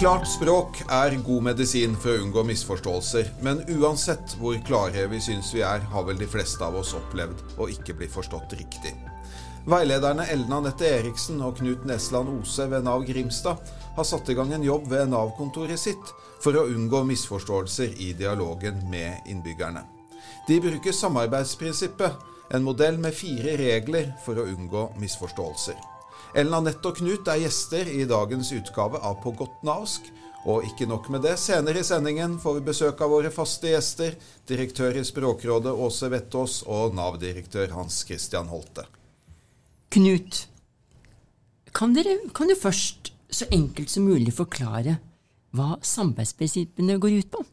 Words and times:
klart 0.00 0.28
språk 0.28 0.78
er 0.88 1.12
god 1.26 1.44
medisin 1.44 1.92
for 2.00 2.14
å 2.14 2.22
unngå 2.24 2.40
misforståelser, 2.48 3.26
men 3.44 3.58
uansett 3.74 4.32
hvor 4.40 4.56
klare 4.64 5.02
vi 5.12 5.18
syns 5.20 5.50
vi 5.52 5.60
er, 5.60 5.82
har 5.92 6.06
vel 6.06 6.16
de 6.16 6.28
fleste 6.30 6.64
av 6.64 6.78
oss 6.80 6.94
opplevd 6.96 7.42
å 7.60 7.66
ikke 7.68 7.98
bli 7.98 8.08
forstått 8.08 8.54
riktig. 8.56 8.94
Veilederne 9.68 10.24
Ellen 10.32 10.56
Anette 10.56 10.88
Eriksen 10.88 11.44
og 11.44 11.60
Knut 11.60 11.84
Nesland 11.84 12.32
Ose 12.32 12.64
ved 12.72 12.88
Nav 12.88 13.04
Grimstad 13.04 13.60
har 13.98 14.08
satt 14.08 14.32
i 14.32 14.38
gang 14.40 14.56
en 14.56 14.64
jobb 14.64 14.88
ved 14.88 15.12
Nav-kontoret 15.12 15.84
sitt 15.84 16.16
for 16.40 16.56
å 16.56 16.64
unngå 16.72 17.04
misforståelser 17.12 18.00
i 18.00 18.14
dialogen 18.16 18.80
med 18.88 19.28
innbyggerne. 19.28 19.84
De 20.48 20.62
bruker 20.64 20.96
samarbeidsprinsippet, 20.96 22.16
en 22.48 22.64
modell 22.64 22.96
med 22.96 23.12
fire 23.12 23.60
regler 23.60 24.14
for 24.24 24.40
å 24.40 24.48
unngå 24.48 24.94
misforståelser. 24.96 25.99
Ellen 26.30 26.54
Anette 26.54 26.86
og 26.86 26.98
Knut 27.00 27.28
er 27.30 27.40
gjester 27.42 27.88
i 27.90 28.04
dagens 28.06 28.52
utgave 28.54 29.00
av 29.02 29.18
På 29.22 29.32
godt 29.34 29.64
navsk. 29.66 30.06
Og 30.48 30.64
ikke 30.64 30.86
nok 30.88 31.10
med 31.12 31.26
det, 31.26 31.34
senere 31.42 31.82
i 31.82 31.84
sendingen 31.84 32.38
får 32.40 32.54
vi 32.56 32.62
besøk 32.70 33.02
av 33.04 33.10
våre 33.12 33.32
faste 33.34 33.74
gjester, 33.74 34.14
direktør 34.48 34.96
i 34.96 35.04
Språkrådet 35.04 35.74
Åse 35.74 36.08
Vettås 36.08 36.62
og 36.64 36.96
Nav-direktør 36.96 37.74
Hans 37.76 37.98
Christian 38.08 38.48
Holte. 38.48 38.86
Knut, 39.92 40.46
kan, 41.76 41.92
dere, 41.92 42.16
kan 42.32 42.48
du 42.48 42.56
først 42.56 43.12
så 43.30 43.50
enkelt 43.52 43.92
som 43.92 44.08
mulig 44.08 44.32
forklare 44.32 44.96
hva 45.54 45.74
samarbeidsprinsippene 45.82 46.96
går 47.02 47.20
ut 47.20 47.32
på? 47.34 47.44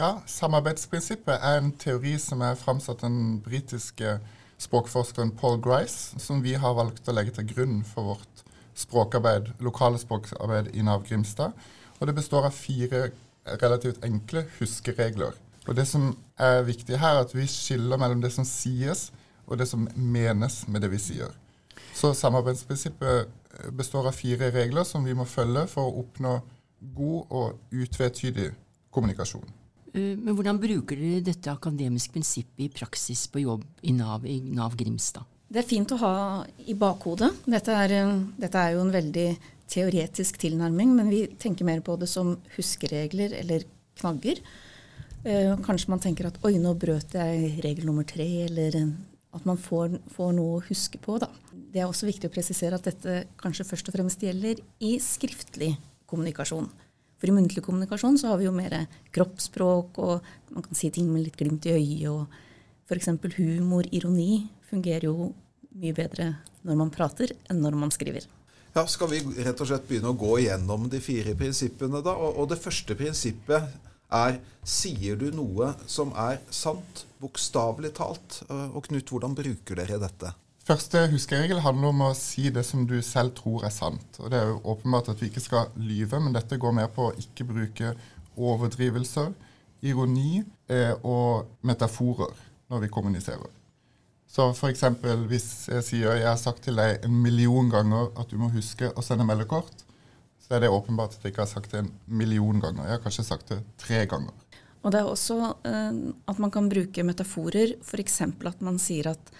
Ja, 0.00 0.14
Samarbeidsprinsippet 0.24 1.42
er 1.44 1.58
en 1.58 1.74
teori 1.76 2.14
som 2.20 2.40
er 2.40 2.56
framsatt 2.56 3.02
den 3.04 3.40
britiske 3.44 4.14
språkforskeren 4.60 5.32
Paul 5.40 5.60
Grice, 5.64 6.18
som 6.20 6.42
vi 6.44 6.54
har 6.54 6.76
valgt 6.76 7.08
å 7.08 7.14
legge 7.16 7.34
til 7.36 7.48
grunn 7.48 7.80
for 7.86 8.14
vårt 8.14 8.44
språkarbeid, 8.76 9.54
lokale 9.64 10.00
språkarbeid 10.00 10.70
i 10.76 10.84
Nav 10.84 11.06
Grimstad. 11.08 11.56
Og 11.98 12.08
det 12.08 12.16
består 12.16 12.48
av 12.48 12.56
fire 12.56 13.10
relativt 13.60 14.04
enkle 14.04 14.44
huskeregler. 14.58 15.36
Og 15.68 15.76
det 15.76 15.86
som 15.88 16.10
er 16.40 16.64
viktig 16.66 16.98
her, 17.00 17.18
er 17.18 17.26
at 17.26 17.34
vi 17.34 17.46
skiller 17.48 18.00
mellom 18.00 18.22
det 18.22 18.32
som 18.34 18.46
sies, 18.48 19.10
og 19.46 19.58
det 19.58 19.66
som 19.68 19.88
menes 19.96 20.62
med 20.68 20.84
det 20.84 20.92
vi 20.92 21.00
sier. 21.02 21.32
Så 21.96 22.12
samarbeidsprinsippet 22.14 23.30
består 23.76 24.08
av 24.08 24.16
fire 24.16 24.50
regler 24.54 24.86
som 24.88 25.04
vi 25.04 25.16
må 25.16 25.26
følge 25.28 25.66
for 25.72 25.88
å 25.88 26.04
oppnå 26.04 26.36
god 26.96 27.34
og 27.36 27.74
utvetydig 27.74 28.52
kommunikasjon. 28.94 29.59
Eh, 29.94 30.16
men 30.16 30.34
hvordan 30.36 30.60
bruker 30.62 30.98
dere 30.98 31.24
dette 31.26 31.52
akademiske 31.52 32.14
prinsippet 32.14 32.64
i 32.66 32.70
praksis 32.72 33.26
på 33.30 33.44
jobb 33.44 33.66
i 33.82 33.94
Nav, 33.96 34.26
i 34.26 34.40
Nav 34.44 34.76
Grimstad? 34.78 35.26
Det 35.50 35.64
er 35.64 35.66
fint 35.66 35.90
å 35.90 35.98
ha 35.98 36.14
i 36.70 36.76
bakhodet. 36.78 37.32
Dette 37.50 37.74
er, 37.74 37.94
dette 38.38 38.60
er, 38.60 38.76
jo 38.76 38.84
en 38.84 38.94
veldig 38.94 39.28
teoretisk 39.70 40.38
tilnærming, 40.38 40.92
men 40.94 41.10
vi 41.10 41.24
tenker 41.42 41.66
mer 41.66 41.82
på 41.82 41.96
det 41.98 42.06
som 42.10 42.36
huskeregler 42.54 43.34
eller 43.40 43.66
knagger. 43.98 44.38
Eh, 45.24 45.50
kanskje 45.66 45.90
man 45.90 46.02
tenker 46.02 46.30
at 46.30 46.38
oi, 46.46 46.54
nå 46.62 46.76
brøt 46.78 47.16
jeg 47.18 47.56
regel 47.64 47.88
nummer 47.90 48.06
tre, 48.06 48.28
eller 48.46 48.78
at 49.34 49.46
man 49.46 49.58
får, 49.60 49.98
får, 50.14 50.30
noe 50.38 50.58
å 50.58 50.62
huske 50.68 51.00
på. 51.02 51.18
Da. 51.22 51.28
Det 51.50 51.82
er 51.82 51.90
også 51.90 52.08
viktig 52.08 52.30
å 52.30 52.34
presisere 52.34 52.78
at 52.78 52.86
dette 52.86 53.24
kanskje 53.40 53.66
først 53.68 53.90
og 53.90 53.98
fremst 53.98 54.22
gjelder 54.22 54.62
i 54.86 54.96
skriftlig 55.02 55.74
kommunikasjon. 56.10 56.70
For 57.20 57.28
i 57.28 57.36
muntlig 57.36 57.62
kommunikasjon 57.64 58.16
så 58.18 58.32
har 58.32 58.40
vi 58.40 58.48
jo 58.48 58.54
mer 58.56 58.74
kroppsspråk, 59.12 59.98
og 60.00 60.54
man 60.54 60.64
kan 60.64 60.78
si 60.78 60.88
ting 60.94 61.10
med 61.12 61.26
litt 61.26 61.36
glimt 61.36 61.68
i 61.68 61.76
øyet. 61.76 62.08
Og 62.08 62.88
f.eks. 62.88 63.12
humor, 63.36 63.86
ironi, 63.92 64.46
fungerer 64.70 65.10
jo 65.10 65.32
mye 65.76 65.94
bedre 65.94 66.32
når 66.66 66.78
man 66.80 66.92
prater 66.94 67.34
enn 67.50 67.60
når 67.60 67.76
man 67.78 67.92
skriver. 67.92 68.24
Ja, 68.74 68.86
Skal 68.86 69.10
vi 69.10 69.20
rett 69.42 69.60
og 69.60 69.68
slett 69.68 69.86
begynne 69.88 70.12
å 70.12 70.18
gå 70.18 70.38
igjennom 70.40 70.88
de 70.90 71.00
fire 71.02 71.34
prinsippene, 71.36 72.02
da? 72.06 72.14
Og, 72.14 72.40
og 72.40 72.50
det 72.52 72.60
første 72.62 72.96
prinsippet 72.96 73.78
er 74.10 74.38
sier 74.66 75.18
du 75.18 75.28
noe 75.34 75.74
som 75.90 76.14
er 76.18 76.40
sant, 76.54 77.04
bokstavelig 77.20 77.92
talt? 77.98 78.40
Og 78.48 78.84
Knut, 78.86 79.10
hvordan 79.10 79.34
bruker 79.36 79.82
dere 79.82 80.00
dette? 80.02 80.32
Første 80.70 81.00
huskeregel 81.10 81.58
handler 81.64 81.90
om 81.90 82.02
å 82.06 82.08
si 82.14 82.44
det 82.54 82.62
som 82.62 82.84
du 82.86 83.00
selv 83.02 83.32
tror 83.34 83.64
er 83.66 83.72
sant. 83.74 84.20
Og 84.22 84.30
Det 84.30 84.38
er 84.38 84.52
jo 84.52 84.60
åpenbart 84.70 85.08
at 85.10 85.18
vi 85.18 85.26
ikke 85.26 85.42
skal 85.42 85.72
lyve, 85.74 86.20
men 86.22 86.36
dette 86.36 86.60
går 86.62 86.76
mer 86.76 86.86
på 86.94 87.08
å 87.08 87.14
ikke 87.18 87.46
bruke 87.48 87.90
overdrivelser, 88.38 89.32
ironi 89.82 90.44
eh, 90.70 90.92
og 91.02 91.50
metaforer 91.66 92.38
når 92.70 92.84
vi 92.84 92.92
kommuniserer. 92.94 93.50
Så 94.30 94.52
f.eks. 94.52 94.86
hvis 95.26 95.48
jeg 95.72 95.88
sier 95.88 96.20
jeg 96.20 96.28
har 96.28 96.38
sagt 96.38 96.62
til 96.68 96.78
deg 96.78 97.02
en 97.02 97.18
million 97.18 97.66
ganger 97.72 98.14
at 98.14 98.30
du 98.30 98.38
må 98.38 98.52
huske 98.54 98.92
å 98.94 99.02
sende 99.02 99.26
meldekort, 99.26 99.82
så 100.38 100.54
er 100.54 100.62
det 100.62 100.70
åpenbart 100.70 101.18
at 101.18 101.26
jeg 101.26 101.34
ikke 101.34 101.48
har 101.48 101.50
sagt 101.56 101.74
det 101.74 101.82
en 101.82 101.92
million 102.06 102.62
ganger. 102.62 102.86
Jeg 102.86 103.00
har 103.00 103.06
kanskje 103.08 103.26
sagt 103.26 103.50
det 103.56 103.62
tre 103.82 104.04
ganger. 104.06 104.38
Og 104.86 104.94
det 104.94 105.02
er 105.02 105.10
også 105.18 105.42
eh, 105.66 106.02
at 106.30 106.38
man 106.38 106.54
kan 106.54 106.70
bruke 106.70 107.10
metaforer, 107.10 107.74
f.eks. 107.82 108.20
at 108.30 108.62
man 108.62 108.78
sier 108.78 109.16
at 109.18 109.38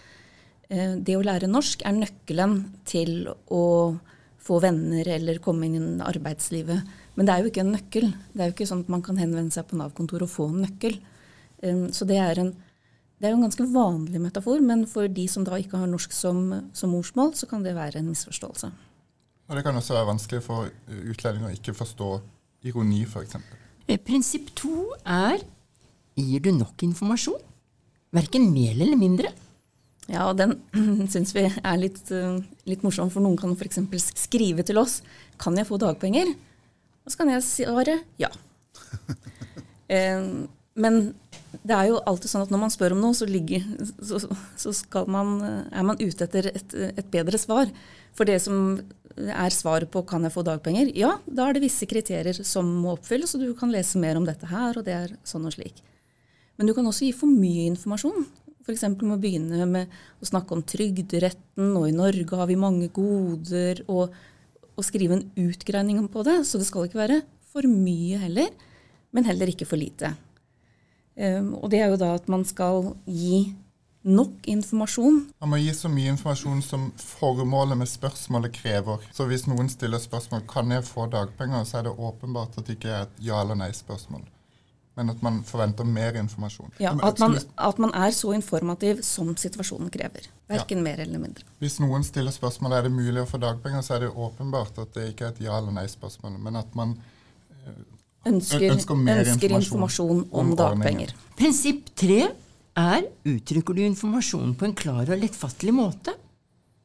det 0.71 1.17
å 1.19 1.23
lære 1.27 1.49
norsk 1.51 1.83
er 1.83 1.97
nøkkelen 1.97 2.53
til 2.87 3.25
å 3.51 3.65
få 4.41 4.61
venner 4.63 5.09
eller 5.17 5.41
komme 5.43 5.67
inn 5.67 5.77
i 5.77 6.07
arbeidslivet. 6.07 6.93
Men 7.19 7.29
det 7.29 7.35
er 7.35 7.43
jo 7.43 7.51
ikke 7.51 7.63
en 7.65 7.73
nøkkel. 7.75 8.07
Det 8.33 8.43
er 8.43 8.51
jo 8.51 8.55
ikke 8.55 8.69
sånn 8.71 8.85
at 8.87 8.93
man 8.93 9.03
kan 9.05 9.19
henvende 9.21 9.53
seg 9.55 9.67
på 9.69 9.79
Nav-kontoret 9.81 10.27
og 10.27 10.33
få 10.33 10.49
en 10.49 10.63
nøkkel. 10.65 10.99
Eh, 11.61 11.83
så 11.95 12.07
det 12.09 12.21
er, 12.23 12.41
en, 12.43 12.53
det 13.21 13.29
er 13.29 13.35
jo 13.35 13.41
en 13.41 13.47
ganske 13.49 13.67
vanlig 13.75 14.23
metafor, 14.23 14.63
men 14.65 14.87
for 14.91 15.11
de 15.11 15.27
som 15.31 15.45
da 15.47 15.59
ikke 15.61 15.81
har 15.81 15.91
norsk 15.91 16.15
som, 16.17 16.47
som 16.77 16.95
morsmål, 16.95 17.35
så 17.37 17.51
kan 17.51 17.67
det 17.67 17.77
være 17.77 18.01
en 18.01 18.09
misforståelse. 18.13 18.73
Og 19.51 19.59
Det 19.59 19.65
kan 19.67 19.77
også 19.77 19.97
være 19.97 20.11
vanskelig 20.13 20.45
for 20.47 20.71
utlendinger 20.87 21.51
å 21.51 21.57
ikke 21.57 21.75
forstå 21.75 22.11
ironi, 22.71 23.03
f.eks. 23.05 23.37
Eh, 23.91 23.99
prinsipp 23.99 24.53
to 24.57 24.93
er 25.03 25.43
gir 26.21 26.43
du 26.45 26.53
nok 26.55 26.83
informasjon? 26.87 27.41
Verken 28.15 28.49
mer 28.55 28.75
eller 28.75 28.99
mindre. 28.99 29.31
Ja, 30.09 30.29
og 30.31 30.39
den 30.41 30.57
syns 31.13 31.35
vi 31.37 31.45
er 31.47 31.81
litt, 31.81 32.03
uh, 32.15 32.41
litt, 32.69 32.85
morsom, 32.87 33.11
for 33.13 33.23
noen 33.25 33.39
kan 33.39 33.53
f.eks. 33.55 33.83
skrive 34.19 34.65
til 34.67 34.81
oss 34.81 35.01
kan 35.41 35.57
jeg 35.59 35.69
få 35.69 35.79
dagpenger. 35.81 36.33
Og 37.05 37.13
så 37.13 37.21
kan 37.21 37.33
jeg 37.33 37.47
svare 37.47 38.01
ja. 38.21 38.31
men 40.83 40.99
det 41.67 41.75
er 41.75 41.89
jo 41.91 42.01
alltid 42.07 42.31
sånn 42.31 42.45
at 42.45 42.53
når 42.53 42.63
man 42.63 42.73
spør 42.73 42.95
om 42.95 43.03
noe, 43.03 43.17
så, 43.17 43.27
ligger, 43.29 43.65
så, 43.99 44.21
så 44.59 45.05
man, 45.11 45.41
er 45.73 45.87
man 45.87 45.99
ute 45.99 46.27
etter 46.27 46.51
et, 46.53 46.75
et, 46.93 47.09
bedre 47.11 47.41
svar. 47.41 47.71
For 48.17 48.29
det 48.29 48.39
som 48.45 48.79
er 49.19 49.53
svaret 49.53 49.91
på 49.91 50.03
'kan 50.07 50.23
jeg 50.25 50.33
få 50.33 50.45
dagpenger', 50.47 50.93
ja, 50.97 51.17
da 51.27 51.49
er 51.49 51.55
det 51.55 51.65
visse 51.67 51.87
kriterier 51.91 52.45
som 52.47 52.69
må 52.83 52.95
oppfylles, 52.95 53.35
og 53.35 53.43
du 53.43 53.55
kan 53.55 53.73
lese 53.73 53.99
mer 53.99 54.17
om 54.17 54.25
dette 54.25 54.47
her, 54.47 54.79
og 54.79 54.85
det 54.87 54.95
er 54.95 55.17
sånn 55.25 55.47
og 55.47 55.57
slik. 55.57 55.83
Men 56.57 56.69
du 56.69 56.75
kan 56.75 56.87
også 56.87 57.09
gi 57.09 57.13
for 57.17 57.27
mye 57.27 57.67
informasjon. 57.73 58.27
F.eks. 58.71 58.87
må 59.03 59.19
begynne 59.21 59.67
med 59.69 59.91
å 60.21 60.29
snakke 60.29 60.55
om 60.57 60.65
trygderetten, 60.67 61.75
og 61.77 61.89
i 61.89 61.95
Norge 61.97 62.39
har 62.39 62.51
vi 62.51 62.59
mange 62.61 62.91
goder, 62.95 63.83
og, 63.91 64.15
og 64.77 64.87
skrive 64.87 65.19
en 65.19 65.27
utgreining 65.49 66.03
på 66.13 66.25
det. 66.27 66.41
Så 66.49 66.61
det 66.61 66.69
skal 66.69 66.87
ikke 66.89 67.03
være 67.03 67.23
for 67.51 67.67
mye 67.67 68.21
heller, 68.23 68.53
men 69.11 69.27
heller 69.27 69.51
ikke 69.51 69.69
for 69.69 69.81
lite. 69.81 70.15
Um, 71.19 71.57
og 71.59 71.73
det 71.73 71.83
er 71.83 71.91
jo 71.91 71.99
da 72.01 72.15
at 72.17 72.31
man 72.33 72.47
skal 72.49 72.95
gi 73.11 73.51
nok 74.07 74.47
informasjon. 74.49 75.19
Man 75.43 75.51
må 75.53 75.59
gi 75.61 75.75
så 75.77 75.91
mye 75.93 76.15
informasjon 76.15 76.63
som 76.65 76.87
formålet 76.97 77.77
med 77.83 77.91
spørsmålet 77.91 78.55
krever. 78.57 79.03
Så 79.13 79.27
hvis 79.29 79.45
noen 79.51 79.69
stiller 79.69 80.01
spørsmål 80.01 80.47
kan 80.49 80.73
jeg 80.73 80.87
få 80.89 81.11
dagpenger, 81.13 81.67
så 81.69 81.81
er 81.81 81.91
det 81.91 81.99
åpenbart 81.99 82.57
at 82.57 82.71
det 82.71 82.79
ikke 82.79 82.95
er 82.95 83.09
et 83.09 83.25
ja- 83.27 83.43
eller 83.43 83.59
nei-spørsmål 83.61 84.25
men 85.01 85.15
at 85.15 85.23
man 85.25 85.39
forventer 85.49 85.87
mer 85.89 86.17
informasjon. 86.21 86.75
Ja, 86.83 86.93
at 86.93 87.21
man, 87.23 87.39
at 87.57 87.79
man 87.81 87.95
er 87.97 88.13
så 88.13 88.35
informativ 88.37 89.01
som 89.07 89.31
situasjonen 89.41 89.89
krever. 89.93 90.27
Verken 90.51 90.83
ja. 90.83 90.85
mer 90.85 91.01
eller 91.01 91.23
mindre. 91.23 91.47
Hvis 91.63 91.79
noen 91.81 92.05
stiller 92.05 92.35
spørsmål 92.35 92.77
er 92.77 92.85
det 92.89 92.93
mulig 92.93 93.23
å 93.23 93.29
få 93.31 93.41
dagpenger, 93.41 93.81
så 93.87 93.97
er 93.97 94.05
det 94.05 94.11
åpenbart 94.13 94.83
at 94.85 94.93
det 94.99 95.07
ikke 95.15 95.31
er 95.31 95.33
et 95.33 95.41
ja- 95.47 95.57
eller 95.57 95.73
nei-spørsmål, 95.79 96.37
men 96.45 96.61
at 96.61 96.77
man 96.77 96.93
ønsker, 98.29 98.67
ønsker, 98.75 99.01
mer 99.01 99.23
ønsker 99.25 99.57
informasjon, 99.57 100.25
informasjon, 100.25 100.25
om, 100.29 100.53
om 100.53 100.57
dagpenger. 100.61 101.15
Prinsipp 101.41 101.95
tre 101.97 102.21
er 102.29 103.09
uttrykker 103.33 103.81
du 103.81 103.85
informasjon 103.87 104.53
på 104.59 104.69
en 104.69 104.77
klar 104.77 105.09
og 105.09 105.25
lettfattelig 105.25 105.75
måte. 105.75 106.15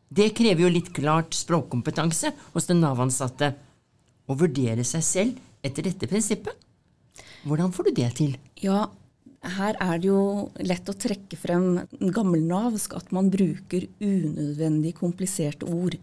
Det 0.08 0.32
krever 0.38 0.64
jo 0.64 0.72
litt 0.72 0.94
klart 0.96 1.36
språkkompetanse 1.36 2.32
hos 2.54 2.70
den 2.70 2.80
Nav-ansatte 2.80 3.52
å 4.26 4.38
vurdere 4.40 4.88
seg 4.88 5.04
selv 5.04 5.66
etter 5.66 5.90
dette 5.90 6.08
prinsippet. 6.08 6.56
Hvordan 7.46 7.74
får 7.74 7.90
du 7.90 7.92
det 8.02 8.12
til? 8.18 8.38
Ja, 8.62 8.88
her 9.56 9.78
er 9.82 10.02
det 10.02 10.10
jo 10.10 10.50
lett 10.66 10.90
å 10.90 10.98
trekke 10.98 11.38
frem 11.38 11.86
gammelnavsk, 12.00 12.96
at 12.98 13.12
man 13.14 13.30
bruker 13.34 13.86
unødvendig 14.02 14.96
kompliserte 14.98 15.70
ord. 15.70 15.98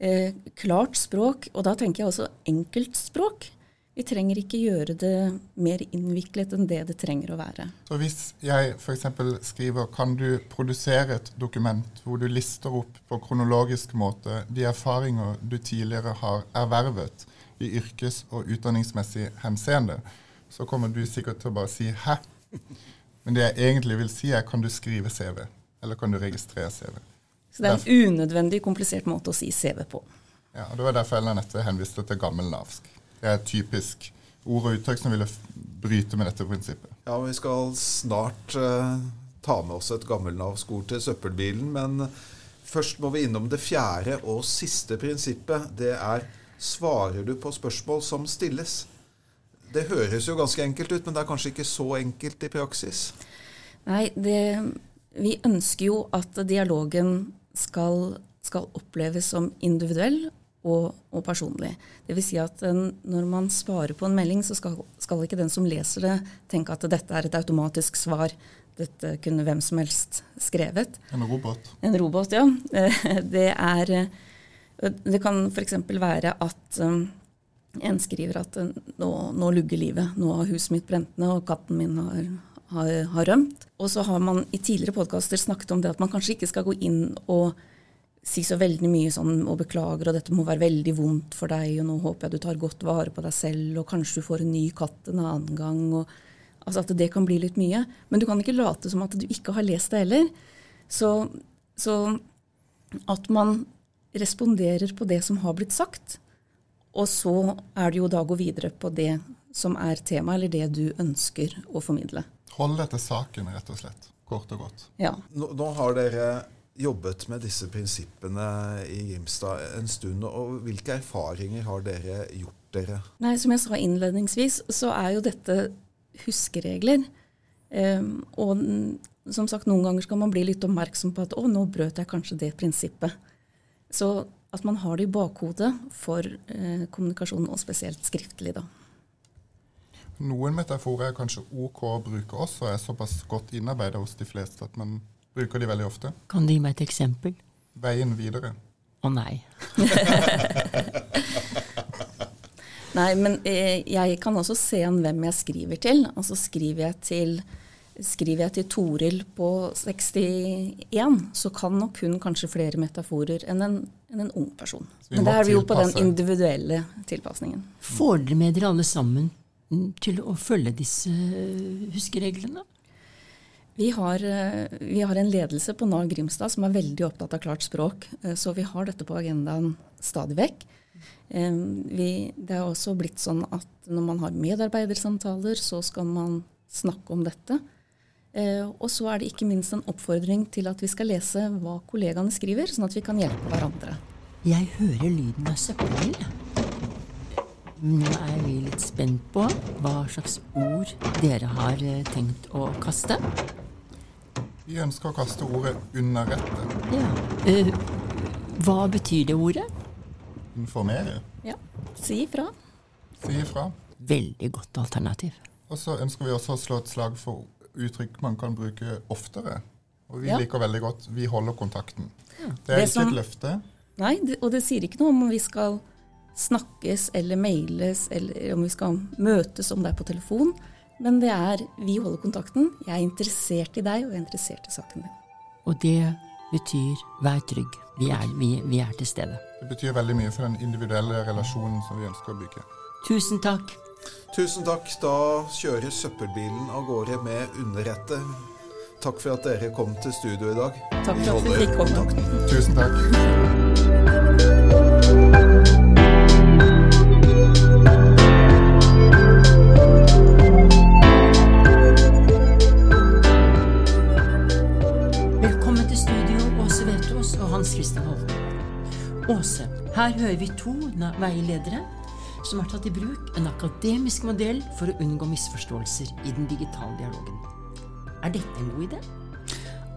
Eh, 0.00 0.34
klart 0.58 0.98
språk, 0.98 1.50
og 1.54 1.64
da 1.68 1.76
tenker 1.78 2.02
jeg 2.02 2.10
også 2.10 2.28
enkeltspråk. 2.50 3.50
Vi 3.98 4.04
trenger 4.06 4.38
ikke 4.40 4.58
gjøre 4.62 4.94
det 4.96 5.16
mer 5.60 5.82
innviklet 5.92 6.54
enn 6.56 6.68
det 6.70 6.78
det 6.88 6.96
trenger 7.02 7.34
å 7.34 7.38
være. 7.40 7.66
Så 7.90 7.98
Hvis 8.00 8.18
jeg 8.40 8.74
f.eks. 8.78 9.04
skriver 9.44 9.90
'Kan 9.92 10.16
du 10.16 10.38
produsere 10.48 11.16
et 11.16 11.30
dokument 11.36 11.84
hvor 12.04 12.16
du 12.16 12.26
lister 12.26 12.70
opp 12.70 12.98
på 13.08 13.18
kronologisk 13.20 13.92
måte 13.92 14.44
de 14.48 14.64
erfaringer 14.64 15.36
du 15.42 15.58
tidligere 15.58 16.14
har 16.14 16.44
ervervet 16.54 17.26
i 17.60 17.76
yrkes- 17.76 18.24
og 18.30 18.48
utdanningsmessig 18.48 19.30
henseende, 19.42 20.00
så 20.50 20.66
kommer 20.66 20.90
du 20.90 21.00
sikkert 21.06 21.40
til 21.40 21.50
å 21.50 21.54
bare 21.54 21.68
si 21.68 21.90
'hæ'? 21.92 22.18
Men 23.24 23.34
det 23.34 23.42
jeg 23.42 23.70
egentlig 23.70 23.98
vil 23.98 24.08
si, 24.08 24.32
er 24.32 24.42
'kan 24.42 24.60
du 24.60 24.68
skrive 24.68 25.08
CV'? 25.08 25.46
Eller 25.82 25.94
kan 25.94 26.10
du 26.10 26.18
registrere 26.18 26.70
CV? 26.70 26.98
Så 27.52 27.62
det 27.62 27.70
er 27.70 27.74
en 27.74 28.14
unødvendig 28.14 28.62
komplisert 28.62 29.06
måte 29.06 29.30
å 29.30 29.34
si 29.34 29.50
CV 29.52 29.84
på. 29.84 30.02
Ja, 30.54 30.64
og 30.70 30.76
Det 30.76 30.84
var 30.84 30.92
derfor 30.92 31.16
Ellen 31.16 31.36
Nette 31.36 31.62
henviste 31.62 32.02
til 32.02 32.18
gammelnavsk. 32.18 32.82
Det 33.20 33.28
er 33.28 33.34
et 33.34 33.46
typisk 33.46 34.12
ord 34.46 34.66
og 34.66 34.78
uttrykk 34.78 34.98
som 34.98 35.10
ville 35.10 35.28
bryte 35.82 36.16
med 36.16 36.26
dette 36.26 36.44
prinsippet. 36.44 36.90
Ja, 37.06 37.18
vi 37.20 37.32
skal 37.36 37.72
snart 37.76 38.56
uh, 38.56 38.98
ta 39.42 39.62
med 39.62 39.76
oss 39.76 39.90
et 39.90 40.06
gammelnavsk 40.08 40.70
ord 40.72 40.86
til 40.88 41.00
søppelbilen, 41.00 41.72
men 41.72 42.08
først 42.64 43.00
må 43.00 43.10
vi 43.10 43.24
innom 43.26 43.48
det 43.48 43.60
fjerde 43.60 44.20
og 44.24 44.44
siste 44.44 44.98
prinsippet. 45.00 45.70
Det 45.78 45.94
er 45.96 46.26
svarer 46.60 47.24
du 47.24 47.34
på 47.40 47.52
spørsmål 47.52 48.02
som 48.04 48.26
stilles. 48.28 48.84
Det 49.70 49.86
høres 49.90 50.26
jo 50.26 50.34
ganske 50.38 50.64
enkelt 50.64 50.92
ut, 50.92 51.04
men 51.06 51.14
det 51.14 51.22
er 51.22 51.28
kanskje 51.28 51.52
ikke 51.52 51.68
så 51.68 51.86
enkelt 52.00 52.46
i 52.46 52.50
praksis? 52.52 53.02
Nei, 53.86 54.08
det, 54.18 54.40
vi 55.14 55.36
ønsker 55.46 55.86
jo 55.86 56.00
at 56.16 56.42
dialogen 56.48 57.30
skal, 57.56 58.16
skal 58.46 58.68
oppleves 58.76 59.30
som 59.30 59.50
individuell 59.64 60.24
og, 60.66 60.90
og 61.14 61.22
personlig. 61.24 61.72
Dvs. 62.08 62.26
Si 62.26 62.40
at 62.40 62.64
når 62.64 63.28
man 63.28 63.48
svarer 63.52 63.94
på 63.96 64.08
en 64.08 64.16
melding, 64.16 64.42
så 64.44 64.56
skal, 64.58 64.80
skal, 65.00 65.22
ikke 65.24 65.38
den 65.40 65.52
som 65.52 65.68
leser 65.68 66.06
det, 66.06 66.16
tenke 66.52 66.74
at 66.74 66.88
dette 66.90 67.16
er 67.16 67.28
et 67.28 67.38
automatisk 67.38 67.98
svar. 68.00 68.34
Dette 68.80 69.16
kunne 69.24 69.44
hvem 69.46 69.62
som 69.64 69.80
helst 69.80 70.22
skrevet. 70.40 70.98
En 71.14 71.24
robot. 71.28 71.72
En 71.84 71.96
robot, 72.00 72.36
ja. 72.36 72.44
Det 73.34 73.48
er 73.54 74.10
Det 74.80 75.20
kan 75.20 75.46
f.eks. 75.50 75.74
være 75.88 76.34
at 76.40 76.78
um, 76.80 77.02
en 77.78 77.98
skriver 78.02 78.40
at 78.40 78.56
nå, 78.98 79.10
nå, 79.36 79.50
lugger 79.54 79.78
livet, 79.78 80.16
nå 80.18 80.32
har 80.40 80.48
huset 80.50 80.74
mitt 80.74 80.86
brent 80.88 81.10
ned, 81.20 81.30
og 81.30 81.46
katten 81.48 81.78
min 81.78 81.98
har, 82.02 82.24
har, 82.74 82.92
har 83.14 83.28
rømt. 83.30 83.66
Og 83.78 83.90
så 83.92 84.04
har 84.06 84.22
man 84.24 84.42
i 84.50 84.58
tidligere 84.58 84.96
podkaster 84.96 85.38
snakket 85.40 85.74
om 85.74 85.82
det 85.82 85.92
at 85.92 86.02
man 86.02 86.10
kanskje 86.12 86.34
ikke 86.36 86.50
skal 86.50 86.66
gå 86.66 86.74
inn 86.82 87.04
og 87.30 87.54
si 88.26 88.42
så 88.44 88.58
veldig 88.60 88.88
mye 88.90 89.12
sånn 89.14 89.46
og 89.48 89.62
beklager, 89.62 90.10
og 90.10 90.16
dette 90.16 90.34
må 90.36 90.44
være 90.44 90.64
veldig 90.66 90.94
vondt 90.98 91.36
for 91.38 91.52
deg, 91.52 91.78
og 91.80 91.86
nå 91.88 91.96
håper 92.02 92.26
jeg 92.26 92.34
du 92.34 92.44
tar 92.44 92.60
godt 92.60 92.84
vare 92.84 93.14
på 93.14 93.24
deg 93.24 93.34
selv, 93.34 93.80
og 93.80 93.88
kanskje 93.88 94.20
du 94.20 94.26
får 94.26 94.44
en 94.44 94.52
ny 94.52 94.66
katt 94.76 95.08
en 95.12 95.22
annen 95.22 95.54
gang. 95.56 95.80
og 96.02 96.10
altså 96.66 96.82
At 96.82 96.92
det 96.98 97.08
kan 97.14 97.26
bli 97.28 97.38
litt 97.40 97.56
mye. 97.60 97.84
Men 98.10 98.20
du 98.20 98.26
kan 98.28 98.40
ikke 98.42 98.56
late 98.58 98.92
som 98.92 99.06
at 99.06 99.16
du 99.16 99.24
ikke 99.26 99.54
har 99.56 99.66
lest 99.66 99.94
det 99.94 100.04
heller. 100.04 100.28
Så, 100.90 101.30
så 101.78 101.94
at 103.08 103.30
man 103.32 103.62
responderer 104.12 104.92
på 104.96 105.06
det 105.08 105.22
som 105.24 105.38
har 105.44 105.56
blitt 105.56 105.72
sagt, 105.72 106.18
og 106.92 107.06
så 107.08 107.34
er 107.78 107.92
det 107.92 108.00
jo 108.00 108.08
da 108.10 108.22
å 108.22 108.28
gå 108.28 108.38
videre 108.40 108.70
på 108.70 108.90
det 108.94 109.20
som 109.54 109.76
er 109.78 110.00
tema, 110.06 110.34
eller 110.34 110.50
det 110.50 110.66
du 110.74 110.86
ønsker 110.98 111.54
å 111.74 111.82
formidle. 111.82 112.24
Hold 112.56 112.78
deg 112.78 112.90
til 112.92 113.02
saken, 113.02 113.50
rett 113.54 113.70
og 113.70 113.78
slett. 113.78 114.08
Kort 114.30 114.50
og 114.54 114.66
godt. 114.66 114.86
Ja. 115.02 115.12
Nå, 115.34 115.50
nå 115.58 115.68
har 115.78 115.94
dere 115.98 116.26
jobbet 116.80 117.26
med 117.28 117.42
disse 117.44 117.66
prinsippene 117.70 118.46
i 118.88 119.00
Grimstad 119.10 119.76
en 119.78 119.90
stund. 119.90 120.24
og 120.24 120.60
Hvilke 120.66 120.96
erfaringer 121.00 121.66
har 121.66 121.84
dere 121.86 122.24
gjort 122.38 122.74
dere? 122.74 123.00
Nei, 123.22 123.36
Som 123.38 123.54
jeg 123.54 123.64
sa 123.64 123.78
innledningsvis, 123.78 124.62
så 124.70 124.92
er 124.94 125.16
jo 125.16 125.24
dette 125.26 125.56
huskeregler. 126.24 127.06
Um, 127.70 128.22
og 128.38 128.62
som 129.30 129.46
sagt, 129.50 129.68
noen 129.70 129.84
ganger 129.86 130.06
skal 130.06 130.18
man 130.22 130.32
bli 130.32 130.44
litt 130.48 130.64
oppmerksom 130.66 131.14
på 131.14 131.26
at 131.26 131.36
å, 131.38 131.46
nå 131.50 131.66
brøt 131.70 132.00
jeg 132.00 132.10
kanskje 132.10 132.38
det 132.40 132.54
prinsippet. 132.58 133.14
Så 133.90 134.26
at 134.50 134.66
man 134.66 134.80
har 134.82 134.98
det 134.98 135.06
i 135.06 135.14
bakhodet 135.14 135.70
for 135.94 136.26
eh, 136.26 136.86
kommunikasjon, 136.90 137.48
og 137.48 137.60
spesielt 137.60 138.02
skriftlig, 138.06 138.56
da. 138.58 138.66
Noen 140.20 140.52
metaforer 140.52 141.10
er 141.10 141.16
kanskje 141.16 141.46
OK 141.54 141.84
å 141.88 141.94
bruke 142.04 142.36
også, 142.36 142.66
og 142.66 142.74
er 142.74 142.82
såpass 142.82 143.14
godt 143.30 143.54
innarbeidet 143.56 144.02
hos 144.02 144.18
de 144.18 144.26
fleste 144.28 144.66
at 144.66 144.76
man 144.80 144.98
Bruker 145.34 145.62
de 145.62 145.66
veldig 145.70 145.86
ofte. 145.86 146.10
Kan 146.26 146.46
du 146.46 146.54
gi 146.54 146.60
meg 146.62 146.74
et 146.74 146.88
eksempel? 146.88 147.34
Veien 147.80 148.16
videre. 148.18 148.50
Å 149.00 149.06
oh, 149.06 149.12
nei. 149.14 149.44
nei, 152.98 153.12
men 153.16 153.38
eh, 153.46 153.86
jeg 153.86 154.18
kan 154.20 154.36
også 154.36 154.54
se 154.58 154.82
an 154.84 154.98
hvem 155.04 155.24
jeg 155.28 155.38
skriver 155.38 155.78
til. 155.86 155.98
Altså 156.10 156.34
skriver 156.36 156.82
jeg 156.88 156.96
til, 157.06 157.30
skriver 157.94 158.42
jeg 158.48 158.56
til 158.58 158.66
Toril 158.74 159.18
på 159.38 159.70
61, 159.78 161.16
så 161.38 161.48
kan 161.54 161.78
nok 161.78 162.02
hun 162.02 162.18
kanskje 162.22 162.50
flere 162.50 162.78
metaforer 162.82 163.40
enn 163.48 163.62
en, 163.64 163.78
enn 164.10 164.24
en 164.24 164.32
ung 164.38 164.50
person. 164.58 164.86
Men 165.10 165.26
det 165.26 165.34
er 165.34 165.46
vi 165.46 165.54
jo 165.54 165.62
på 165.66 165.76
den 165.78 165.92
individuelle 166.00 166.82
tilpasningen. 167.10 167.62
Får 167.92 168.24
dere 168.24 168.38
med 168.40 168.56
dere 168.56 168.72
alle 168.72 168.86
sammen 168.86 169.30
til 170.02 170.18
å 170.26 170.34
følge 170.38 170.74
disse 170.80 171.12
huskereglene? 171.94 172.64
Vi 173.80 173.90
har, 173.96 174.22
eh, 174.24 174.66
vi 174.80 175.00
har, 175.00 175.16
en 175.16 175.30
ledelse 175.30 175.72
på 175.74 175.86
Nav 175.88 176.08
Grimstad 176.10 176.52
som 176.52 176.66
er 176.66 176.74
veldig 176.74 177.06
opptatt 177.06 177.34
av 177.34 177.40
klart 177.40 177.62
språk. 177.62 178.08
Eh, 178.22 178.34
så 178.34 178.52
vi 178.54 178.66
har 178.66 178.84
dette 178.84 179.06
på 179.08 179.16
agendaen 179.16 179.76
stadig 180.00 180.36
vekk. 180.36 180.66
Vi, 181.30 182.32
det 182.34 182.56
er 182.56 182.66
også 182.66 182.96
blitt 182.98 183.20
sånn 183.22 183.44
at 183.54 183.86
når 183.86 184.02
man 184.02 184.18
har 184.18 184.34
medarbeidersamtaler, 184.34 185.54
så 185.54 185.78
skal 185.80 186.04
man 186.04 186.40
snakke 186.66 187.14
om 187.14 187.22
dette. 187.22 187.60
Og 188.30 188.86
så 188.92 189.08
er 189.10 189.18
det 189.18 189.32
ikke 189.32 189.48
minst 189.48 189.74
en 189.74 189.82
oppfordring 189.90 190.44
til 190.54 190.70
at 190.70 190.78
vi 190.82 190.88
skal 190.90 191.10
lese 191.10 191.48
hva 191.58 191.80
kollegaene 191.90 192.30
skriver, 192.30 192.70
sånn 192.70 192.86
at 192.86 192.94
vi 192.94 193.02
kan 193.02 193.18
hjelpe 193.18 193.50
hverandre. 193.50 193.96
Jeg 194.46 194.70
hører 194.78 195.10
lyden 195.10 195.48
av 195.50 195.58
søppelbil. 195.58 196.14
Nå 197.80 198.08
er 198.12 198.38
vi 198.44 198.54
litt 198.66 198.82
spent 198.84 199.22
på 199.34 199.46
hva 199.80 200.04
slags 200.12 200.38
ord 200.52 200.90
dere 201.22 201.48
har 201.58 201.82
tenkt 202.12 202.46
å 202.52 202.66
kaste. 202.80 203.16
Vi 204.66 204.78
ønsker 204.78 205.10
å 205.10 205.16
kaste 205.16 205.48
ordet 205.48 205.74
'underrette'. 205.92 206.66
Ja. 206.94 207.06
Uh, 207.48 207.70
hva 208.64 208.84
betyr 208.86 209.24
det 209.32 209.34
ordet? 209.34 209.64
Informere. 210.56 211.22
Ja. 211.44 211.56
Si 211.96 212.22
ifra. 212.22 212.50
Si 213.24 213.32
ifra. 213.40 213.70
Veldig 213.98 214.52
godt 214.52 214.78
alternativ. 214.78 215.32
Og 215.68 215.78
så 215.78 215.96
ønsker 215.98 216.28
vi 216.28 216.36
også 216.36 216.54
å 216.54 216.60
slå 216.60 216.78
et 216.84 216.92
slag 216.92 217.16
for 217.18 217.44
uttrykk 217.74 218.20
man 218.24 218.36
kan 218.40 218.56
bruke 218.56 219.00
oftere. 219.12 219.60
Og 220.10 220.24
vi 220.24 220.30
ja. 220.30 220.38
liker 220.40 220.58
veldig 220.58 220.80
godt 220.80 221.08
'vi 221.10 221.26
holder 221.30 221.52
kontakten'. 221.52 222.10
Ja. 222.40 222.48
Det 222.66 222.72
er 222.72 222.76
det 222.76 222.88
ikke 222.88 222.92
som, 222.92 223.08
et 223.08 223.14
løfte. 223.14 223.60
Nei, 223.98 224.18
det, 224.26 224.36
og 224.42 224.50
det 224.52 224.62
sier 224.64 224.82
ikke 224.82 224.98
noe 225.02 225.12
om 225.12 225.28
vi 225.30 225.38
skal 225.38 225.78
snakkes 226.40 227.10
eller 227.14 227.36
mailes, 227.36 228.08
eller 228.10 228.54
om 228.54 228.62
vi 228.64 228.72
skal 228.72 228.98
møtes, 229.18 229.72
om 229.72 229.82
det 229.82 229.92
er 229.92 229.98
på 229.98 230.08
telefon. 230.08 230.54
Men 231.00 231.20
det 231.20 231.30
er 231.30 231.62
vi 231.78 231.98
holder 231.98 232.20
kontakten. 232.20 232.72
Jeg 232.86 232.94
er 232.96 233.04
interessert 233.04 233.76
i 233.76 233.84
deg, 233.84 234.04
og 234.04 234.12
jeg 234.12 234.18
er 234.18 234.24
interessert 234.24 234.66
i 234.68 234.74
saken 234.74 235.04
din. 235.04 235.14
Og 235.68 235.76
det 235.82 236.14
betyr 236.52 236.96
vær 237.24 237.40
trygg. 237.50 237.78
Vi 238.00 238.10
er, 238.10 238.26
vi, 238.38 238.62
vi 238.64 238.78
er 238.80 238.92
til 238.98 239.06
stede. 239.06 239.36
Det 239.60 239.68
betyr 239.68 239.92
veldig 239.96 240.16
mye 240.16 240.30
for 240.32 240.42
den 240.48 240.56
individuelle 240.64 241.24
relasjonen 241.28 241.82
som 241.88 242.00
vi 242.00 242.08
ønsker 242.08 242.32
å 242.32 242.38
bygge. 242.40 242.64
Tusen 243.08 243.40
takk. 243.44 243.74
Tusen 244.36 244.64
takk. 244.64 244.88
Da 245.02 245.44
kjører 245.52 245.90
søppelbilen 245.92 246.70
av 246.72 246.86
gårde 246.88 247.20
med 247.26 247.60
underrette. 247.60 248.18
Takk 249.00 249.20
for 249.20 249.30
at 249.36 249.44
dere 249.44 249.70
kom 249.76 249.94
til 250.04 250.12
studio 250.16 250.52
i 250.52 250.56
dag. 250.58 250.72
Takk 251.04 251.18
for 251.24 251.36
at 251.36 251.44
vi 251.44 251.50
fikk 251.64 251.72
komme. 251.80 252.02
Tusen 252.50 252.74
takk. 252.76 252.96
Åse. 269.30 269.66
Her 269.94 270.10
hører 270.18 270.36
vi 270.40 270.48
to 270.58 270.72
veiledere 271.22 271.84
som 272.48 272.58
har 272.58 272.70
tatt 272.72 272.88
i 272.88 272.90
bruk 272.94 273.36
en 273.38 273.46
akademisk 273.46 274.24
modell 274.26 274.58
for 274.78 274.90
å 274.90 274.96
unngå 275.04 275.28
misforståelser 275.30 276.10
i 276.26 276.32
den 276.34 276.48
digitale 276.50 276.96
dialogen. 276.98 277.36
Er 278.26 278.34
dette 278.34 278.58
en 278.58 278.72
god 278.74 278.88
idé? 278.88 278.98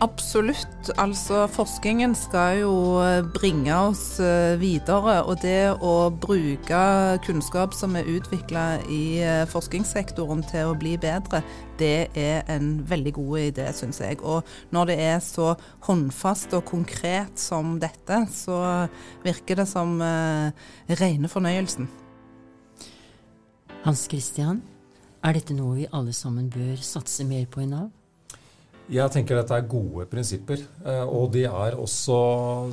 Absolutt. 0.02 0.90
Altså, 0.98 1.46
forskningen 1.48 2.16
skal 2.18 2.58
jo 2.64 2.74
eh, 3.00 3.22
bringe 3.36 3.76
oss 3.76 4.20
eh, 4.20 4.56
videre. 4.60 5.20
Og 5.30 5.38
det 5.44 5.76
å 5.86 6.10
bruke 6.10 6.82
kunnskap 7.24 7.76
som 7.78 7.96
er 7.96 8.10
utvikla 8.10 8.66
i 8.92 9.22
eh, 9.24 9.44
forskningssektoren 9.50 10.44
til 10.50 10.72
å 10.72 10.76
bli 10.80 10.96
bedre, 10.98 11.44
det 11.80 12.10
er 12.20 12.44
en 12.52 12.76
veldig 12.90 13.16
god 13.20 13.40
idé, 13.46 13.70
syns 13.76 14.02
jeg. 14.04 14.20
Og 14.26 14.44
når 14.76 14.92
det 14.92 15.00
er 15.06 15.24
så 15.24 15.54
håndfast 15.88 16.58
og 16.58 16.68
konkret 16.68 17.40
som 17.40 17.78
dette, 17.80 18.26
så 18.34 18.60
virker 19.24 19.62
det 19.62 19.70
som 19.72 19.96
eh, 20.04 20.70
rene 21.00 21.32
fornøyelsen. 21.32 21.90
Hans 23.84 24.08
Christian, 24.10 24.64
er 25.24 25.36
dette 25.38 25.56
noe 25.56 25.78
vi 25.80 25.92
alle 25.96 26.12
sammen 26.16 26.50
bør 26.52 26.80
satse 26.84 27.24
mer 27.28 27.48
på 27.52 27.64
i 27.64 27.70
Nav? 27.72 27.92
Jeg 28.92 29.14
tenker 29.14 29.38
dette 29.40 29.56
er 29.56 29.68
gode 29.70 30.04
prinsipper. 30.12 30.60
Eh, 30.84 31.04
og 31.08 31.32
de 31.34 31.46
er 31.48 31.78
også 31.80 32.18